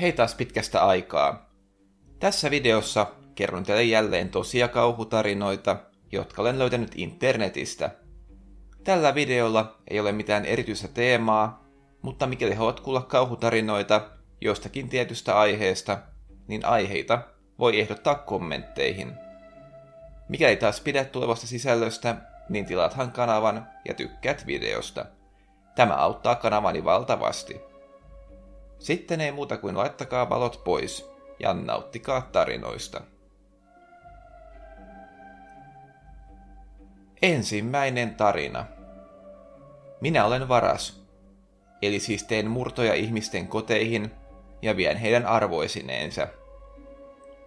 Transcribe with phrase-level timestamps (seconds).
[0.00, 1.50] Hei taas pitkästä aikaa.
[2.18, 5.76] Tässä videossa kerron teille jälleen tosia kauhutarinoita,
[6.12, 7.90] jotka olen löytänyt internetistä.
[8.84, 11.64] Tällä videolla ei ole mitään erityistä teemaa,
[12.02, 14.10] mutta mikäli haluat kuulla kauhutarinoita
[14.40, 15.98] jostakin tietystä aiheesta,
[16.48, 17.22] niin aiheita
[17.58, 19.12] voi ehdottaa kommentteihin.
[20.28, 22.16] Mikäli taas pidät tulevasta sisällöstä,
[22.48, 25.06] niin tilaathan kanavan ja tykkäät videosta.
[25.74, 27.69] Tämä auttaa kanavani valtavasti.
[28.80, 33.00] Sitten ei muuta kuin laittakaa valot pois ja nauttikaa tarinoista.
[37.22, 38.66] Ensimmäinen tarina.
[40.00, 41.02] Minä olen varas.
[41.82, 44.10] Eli siis teen murtoja ihmisten koteihin
[44.62, 46.28] ja vien heidän arvoisineensa.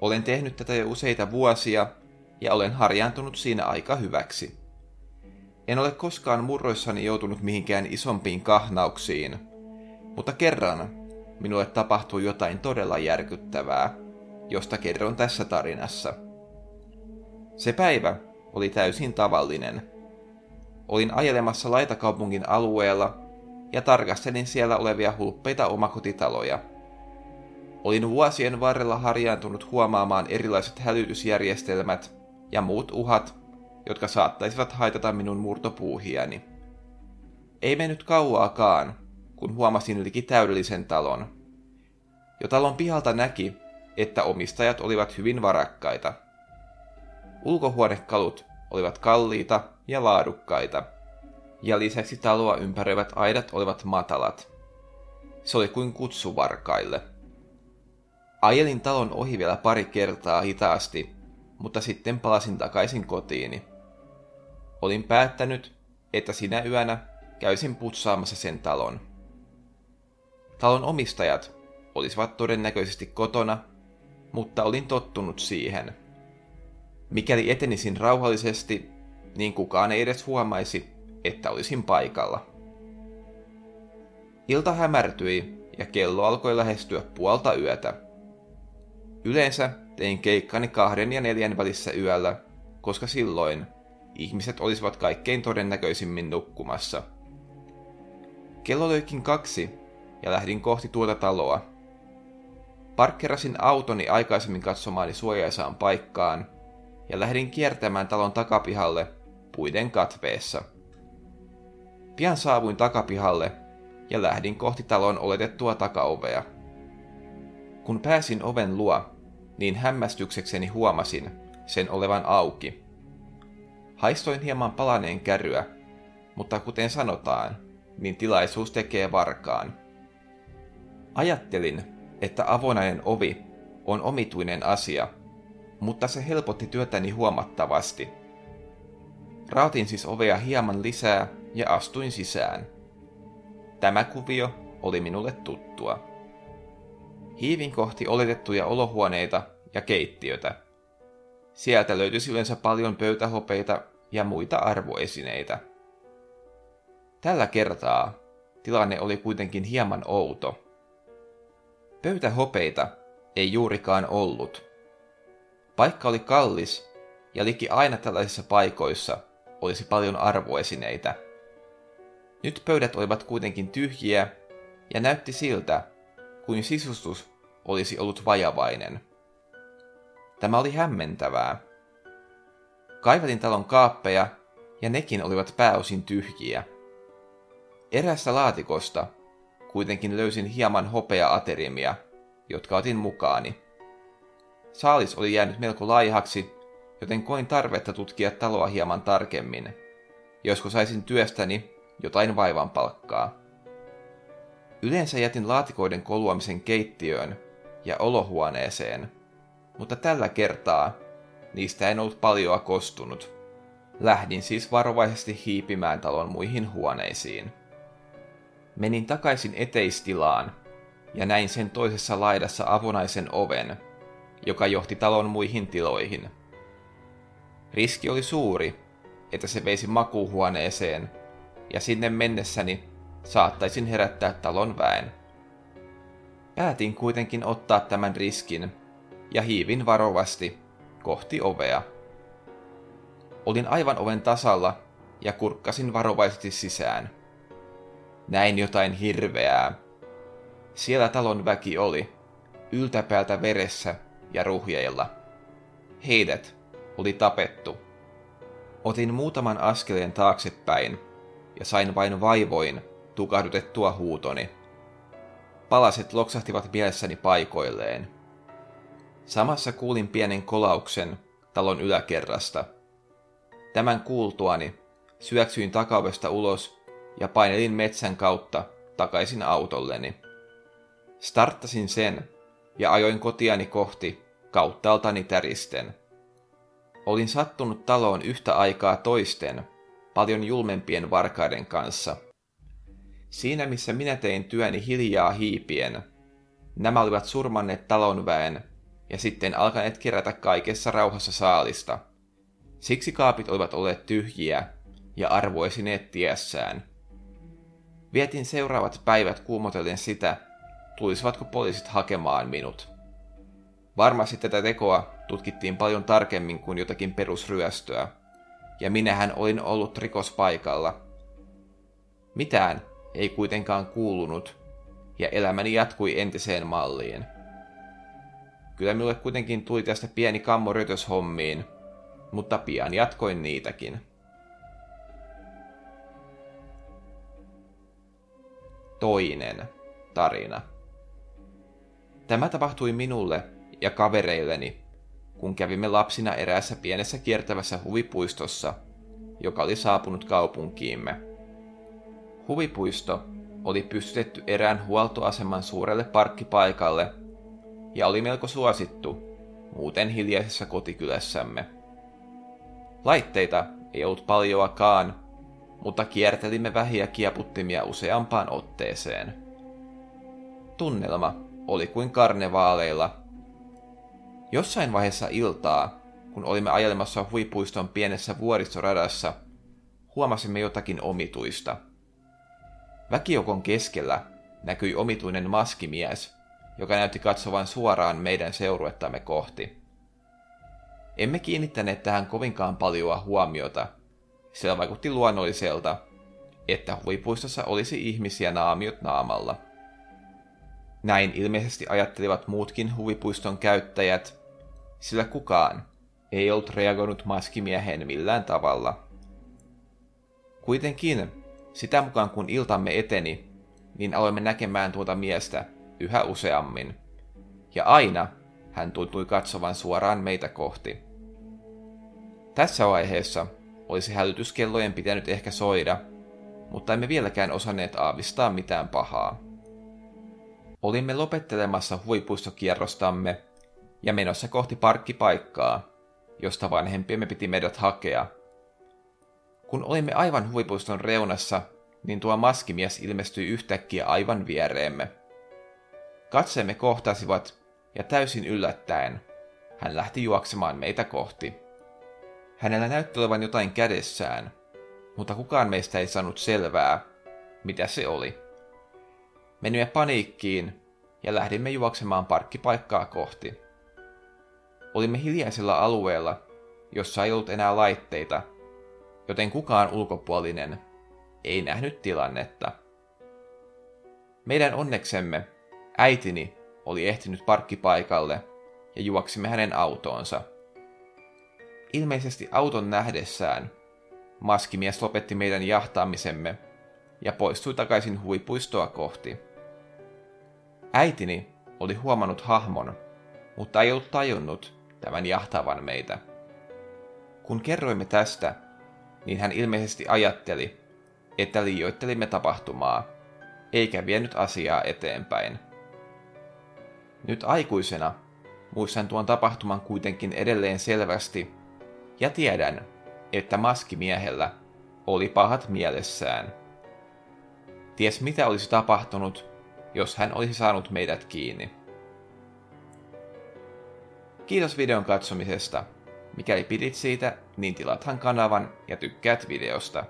[0.00, 1.86] Olen tehnyt tätä jo useita vuosia
[2.40, 4.58] ja olen harjaantunut siinä aika hyväksi.
[5.68, 9.38] En ole koskaan murroissani joutunut mihinkään isompiin kahnauksiin,
[10.16, 11.05] mutta kerran
[11.40, 13.94] minulle tapahtui jotain todella järkyttävää,
[14.48, 16.14] josta kerron tässä tarinassa.
[17.56, 18.16] Se päivä
[18.52, 19.90] oli täysin tavallinen.
[20.88, 23.18] Olin ajelemassa laitakaupungin alueella
[23.72, 26.58] ja tarkastelin siellä olevia hulppeita omakotitaloja.
[27.84, 32.16] Olin vuosien varrella harjaantunut huomaamaan erilaiset hälytysjärjestelmät
[32.52, 33.34] ja muut uhat,
[33.86, 36.44] jotka saattaisivat haitata minun murtopuuhiani.
[37.62, 38.94] Ei mennyt kauaakaan,
[39.36, 41.26] kun huomasin liki täydellisen talon.
[42.40, 43.56] Jo talon pihalta näki,
[43.96, 46.12] että omistajat olivat hyvin varakkaita.
[47.44, 50.82] Ulkohuonekalut olivat kalliita ja laadukkaita,
[51.62, 54.48] ja lisäksi taloa ympäröivät aidat olivat matalat.
[55.44, 57.02] Se oli kuin kutsu varkaille.
[58.42, 61.10] Ajelin talon ohi vielä pari kertaa hitaasti,
[61.58, 63.62] mutta sitten palasin takaisin kotiini.
[64.82, 65.72] Olin päättänyt,
[66.12, 66.98] että sinä yönä
[67.38, 69.15] käysin putsaamassa sen talon.
[70.58, 71.56] Talon omistajat
[71.94, 73.58] olisivat todennäköisesti kotona,
[74.32, 75.96] mutta olin tottunut siihen.
[77.10, 78.90] Mikäli etenisin rauhallisesti,
[79.36, 80.86] niin kukaan ei edes huomaisi,
[81.24, 82.46] että olisin paikalla.
[84.48, 87.94] Ilta hämärtyi ja kello alkoi lähestyä puolta yötä.
[89.24, 92.40] Yleensä tein keikkani kahden ja neljän välissä yöllä,
[92.80, 93.66] koska silloin
[94.14, 97.02] ihmiset olisivat kaikkein todennäköisimmin nukkumassa.
[98.64, 99.70] Kello löikin kaksi
[100.22, 101.60] ja lähdin kohti tuota taloa.
[102.96, 106.46] Parkkerasin autoni aikaisemmin katsomaani suojaisaan paikkaan
[107.08, 109.06] ja lähdin kiertämään talon takapihalle
[109.56, 110.62] puiden katveessa.
[112.16, 113.52] Pian saavuin takapihalle
[114.10, 116.42] ja lähdin kohti talon oletettua takaovea.
[117.84, 119.00] Kun pääsin oven luo,
[119.58, 121.30] niin hämmästyksekseni huomasin
[121.66, 122.84] sen olevan auki.
[123.96, 125.64] Haistoin hieman palaneen kärryä,
[126.34, 127.56] mutta kuten sanotaan,
[127.98, 129.85] niin tilaisuus tekee varkaan.
[131.16, 131.82] Ajattelin,
[132.20, 133.42] että avonainen ovi
[133.84, 135.08] on omituinen asia,
[135.80, 138.08] mutta se helpotti työtäni huomattavasti.
[139.50, 142.66] Raatin siis ovea hieman lisää ja astuin sisään.
[143.80, 144.50] Tämä kuvio
[144.82, 146.08] oli minulle tuttua.
[147.40, 149.42] Hiivin kohti oletettuja olohuoneita
[149.74, 150.54] ja keittiötä.
[151.52, 153.82] Sieltä löytyisi yleensä paljon pöytähopeita
[154.12, 155.58] ja muita arvoesineitä.
[157.20, 158.14] Tällä kertaa
[158.62, 160.65] tilanne oli kuitenkin hieman outo.
[162.06, 162.88] Pöytähopeita
[163.36, 164.64] ei juurikaan ollut.
[165.76, 166.88] Paikka oli kallis,
[167.34, 169.18] ja liki aina tällaisissa paikoissa
[169.60, 171.14] olisi paljon arvoesineitä.
[172.42, 174.28] Nyt pöydät olivat kuitenkin tyhjiä,
[174.94, 175.82] ja näytti siltä,
[176.44, 177.30] kuin sisustus
[177.64, 179.00] olisi ollut vajavainen.
[180.40, 181.60] Tämä oli hämmentävää.
[183.00, 184.26] Kaivatin talon kaappeja,
[184.82, 186.64] ja nekin olivat pääosin tyhjiä.
[187.92, 189.06] Erässä laatikosta
[189.72, 191.94] kuitenkin löysin hieman hopea-aterimia,
[192.48, 193.62] jotka otin mukaani.
[194.72, 196.54] Saalis oli jäänyt melko laihaksi,
[197.00, 199.74] joten koin tarvetta tutkia taloa hieman tarkemmin,
[200.44, 201.70] josko saisin työstäni
[202.02, 203.34] jotain vaivan palkkaa.
[204.82, 207.38] Yleensä jätin laatikoiden koluamisen keittiöön
[207.84, 209.12] ja olohuoneeseen,
[209.78, 210.92] mutta tällä kertaa
[211.54, 213.32] niistä en ollut paljoa kostunut.
[214.00, 217.52] Lähdin siis varovaisesti hiipimään talon muihin huoneisiin.
[218.76, 220.52] Menin takaisin eteistilaan
[221.14, 223.76] ja näin sen toisessa laidassa avonaisen oven,
[224.46, 226.30] joka johti talon muihin tiloihin.
[227.74, 228.80] Riski oli suuri,
[229.32, 231.10] että se veisi makuuhuoneeseen,
[231.72, 232.84] ja sinne mennessäni
[233.24, 235.12] saattaisin herättää talon väen.
[236.54, 238.72] Päätin kuitenkin ottaa tämän riskin
[239.34, 240.58] ja hiivin varovasti
[241.02, 241.82] kohti ovea.
[243.46, 244.78] Olin aivan oven tasalla
[245.20, 247.10] ja kurkkasin varovaisesti sisään.
[248.28, 249.78] Näin jotain hirveää.
[250.74, 252.12] Siellä talon väki oli,
[252.72, 253.94] yltäpäältä veressä
[254.32, 255.10] ja ruhjeilla.
[256.06, 256.56] Heidät
[256.98, 257.76] oli tapettu.
[258.84, 260.98] Otin muutaman askeleen taaksepäin
[261.58, 262.80] ja sain vain vaivoin
[263.14, 264.50] tukahdutettua huutoni.
[265.68, 268.08] Palaset loksahtivat mielessäni paikoilleen.
[269.26, 271.18] Samassa kuulin pienen kolauksen
[271.54, 272.64] talon yläkerrasta.
[273.72, 274.74] Tämän kuultuani
[275.18, 276.78] syöksyin takauvesta ulos
[277.34, 278.64] painelin metsän kautta
[278.96, 280.14] takaisin autolleni.
[281.18, 282.28] Starttasin sen
[282.78, 285.94] ja ajoin kotiani kohti kauttaaltani täristen.
[287.06, 289.62] Olin sattunut taloon yhtä aikaa toisten,
[290.14, 292.16] paljon julmempien varkaiden kanssa.
[293.30, 296.02] Siinä missä minä tein työni hiljaa hiipien,
[296.76, 298.64] nämä olivat surmanneet talonväen
[299.10, 301.98] ja sitten alkaneet kerätä kaikessa rauhassa saalista.
[302.80, 304.68] Siksi kaapit olivat olleet tyhjiä
[305.16, 306.95] ja arvoisineet tiessään.
[308.12, 310.36] Vietin seuraavat päivät kuumotellen sitä,
[310.98, 312.88] tulisivatko poliisit hakemaan minut.
[313.96, 318.08] Varmasti tätä tekoa tutkittiin paljon tarkemmin kuin jotakin perusryöstöä,
[318.80, 321.00] ja minähän olin ollut rikospaikalla.
[322.34, 322.82] Mitään
[323.14, 324.56] ei kuitenkaan kuulunut,
[325.18, 327.24] ja elämäni jatkui entiseen malliin.
[328.76, 330.72] Kyllä minulle kuitenkin tuli tästä pieni kammo
[331.08, 331.64] hommiin,
[332.32, 334.00] mutta pian jatkoin niitäkin.
[339.00, 339.62] Toinen
[340.14, 340.60] tarina.
[342.26, 343.42] Tämä tapahtui minulle
[343.80, 344.80] ja kavereilleni,
[345.38, 348.74] kun kävimme lapsina eräässä pienessä kiertävässä huvipuistossa,
[349.40, 351.20] joka oli saapunut kaupunkiimme.
[352.48, 353.24] Huvipuisto
[353.64, 357.14] oli pystytetty erään huoltoaseman suurelle parkkipaikalle
[357.94, 359.22] ja oli melko suosittu,
[359.76, 361.66] muuten hiljaisessa kotikylässämme.
[363.04, 365.25] Laitteita ei ollut paljoakaan,
[365.84, 369.34] mutta kiertelimme vähiä kieputtimia useampaan otteeseen.
[370.76, 371.36] Tunnelma
[371.66, 373.16] oli kuin karnevaaleilla.
[374.52, 376.00] Jossain vaiheessa iltaa,
[376.32, 379.32] kun olimme ajelemassa huipuiston pienessä vuoristoradassa,
[380.16, 381.76] huomasimme jotakin omituista.
[383.10, 384.22] Väkiokon keskellä
[384.62, 386.34] näkyi omituinen maskimies,
[386.78, 389.82] joka näytti katsovan suoraan meidän seuruettamme kohti.
[391.16, 393.86] Emme kiinnittäneet tähän kovinkaan paljoa huomiota,
[394.56, 395.96] sillä vaikutti luonnolliselta,
[396.68, 399.56] että huvipuistossa olisi ihmisiä naamiot naamalla.
[401.02, 404.38] Näin ilmeisesti ajattelivat muutkin huvipuiston käyttäjät,
[405.00, 405.82] sillä kukaan
[406.32, 409.04] ei ollut reagoinut maskimiehen millään tavalla.
[410.62, 413.48] Kuitenkin, sitä mukaan kun iltamme eteni,
[413.98, 415.64] niin aloimme näkemään tuota miestä
[416.00, 416.94] yhä useammin.
[417.74, 418.28] Ja aina
[418.72, 420.98] hän tuntui katsovan suoraan meitä kohti.
[422.54, 423.46] Tässä vaiheessa
[423.88, 426.00] olisi hälytyskellojen pitänyt ehkä soida,
[426.70, 429.40] mutta emme vieläkään osanneet aavistaa mitään pahaa.
[430.82, 433.42] Olimme lopettelemassa huipuistokierrostamme
[434.02, 435.88] ja menossa kohti parkkipaikkaa,
[436.42, 438.26] josta vanhempiemme piti meidät hakea.
[439.68, 441.62] Kun olimme aivan huipuiston reunassa,
[442.02, 445.12] niin tuo maskimies ilmestyi yhtäkkiä aivan viereemme.
[446.30, 447.54] Katseemme kohtasivat,
[447.94, 449.20] ja täysin yllättäen
[449.78, 451.65] hän lähti juoksemaan meitä kohti.
[452.58, 454.52] Hänellä näytti olevan jotain kädessään,
[455.16, 457.04] mutta kukaan meistä ei saanut selvää,
[457.64, 458.38] mitä se oli.
[459.60, 460.80] Menimme paniikkiin
[461.22, 463.60] ja lähdimme juoksemaan parkkipaikkaa kohti.
[464.94, 466.42] Olimme hiljaisella alueella,
[466.92, 468.42] jossa ei ollut enää laitteita,
[469.28, 470.78] joten kukaan ulkopuolinen
[471.44, 472.72] ei nähnyt tilannetta.
[474.44, 475.48] Meidän onneksemme
[475.98, 478.40] äitini oli ehtinyt parkkipaikalle
[478.96, 480.40] ja juoksimme hänen autoonsa.
[481.92, 483.70] Ilmeisesti auton nähdessään
[484.40, 486.58] maskimies lopetti meidän jahtaamisemme
[487.20, 489.36] ja poistui takaisin huipuistoa kohti.
[490.92, 492.96] Äitini oli huomannut hahmon,
[493.56, 496.18] mutta ei ollut tajunnut tämän jahtavan meitä.
[497.42, 498.54] Kun kerroimme tästä,
[499.26, 500.80] niin hän ilmeisesti ajatteli,
[501.38, 503.06] että liioittelimme tapahtumaa,
[503.72, 505.58] eikä vienyt asiaa eteenpäin.
[507.26, 508.14] Nyt aikuisena
[508.74, 511.50] muistan tuon tapahtuman kuitenkin edelleen selvästi,
[512.20, 512.80] ja tiedän,
[513.32, 514.52] että maskimiehellä
[515.06, 516.52] oli pahat mielessään.
[517.96, 519.44] Ties mitä olisi tapahtunut,
[519.94, 521.70] jos hän olisi saanut meidät kiinni.
[524.46, 525.84] Kiitos videon katsomisesta.
[526.36, 530.04] Mikäli pidit siitä, niin tilathan kanavan ja tykkäät videosta.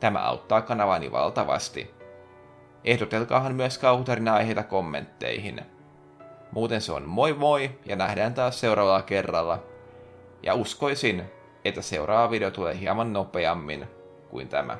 [0.00, 1.90] Tämä auttaa kanavani valtavasti.
[2.84, 5.60] Ehdotelkaahan myös kauhutarina aiheita kommentteihin.
[6.52, 9.62] Muuten se on moi moi ja nähdään taas seuraavalla kerralla.
[10.42, 11.24] Ja uskoisin,
[11.64, 13.86] että seuraava video tulee hieman nopeammin
[14.30, 14.78] kuin tämä.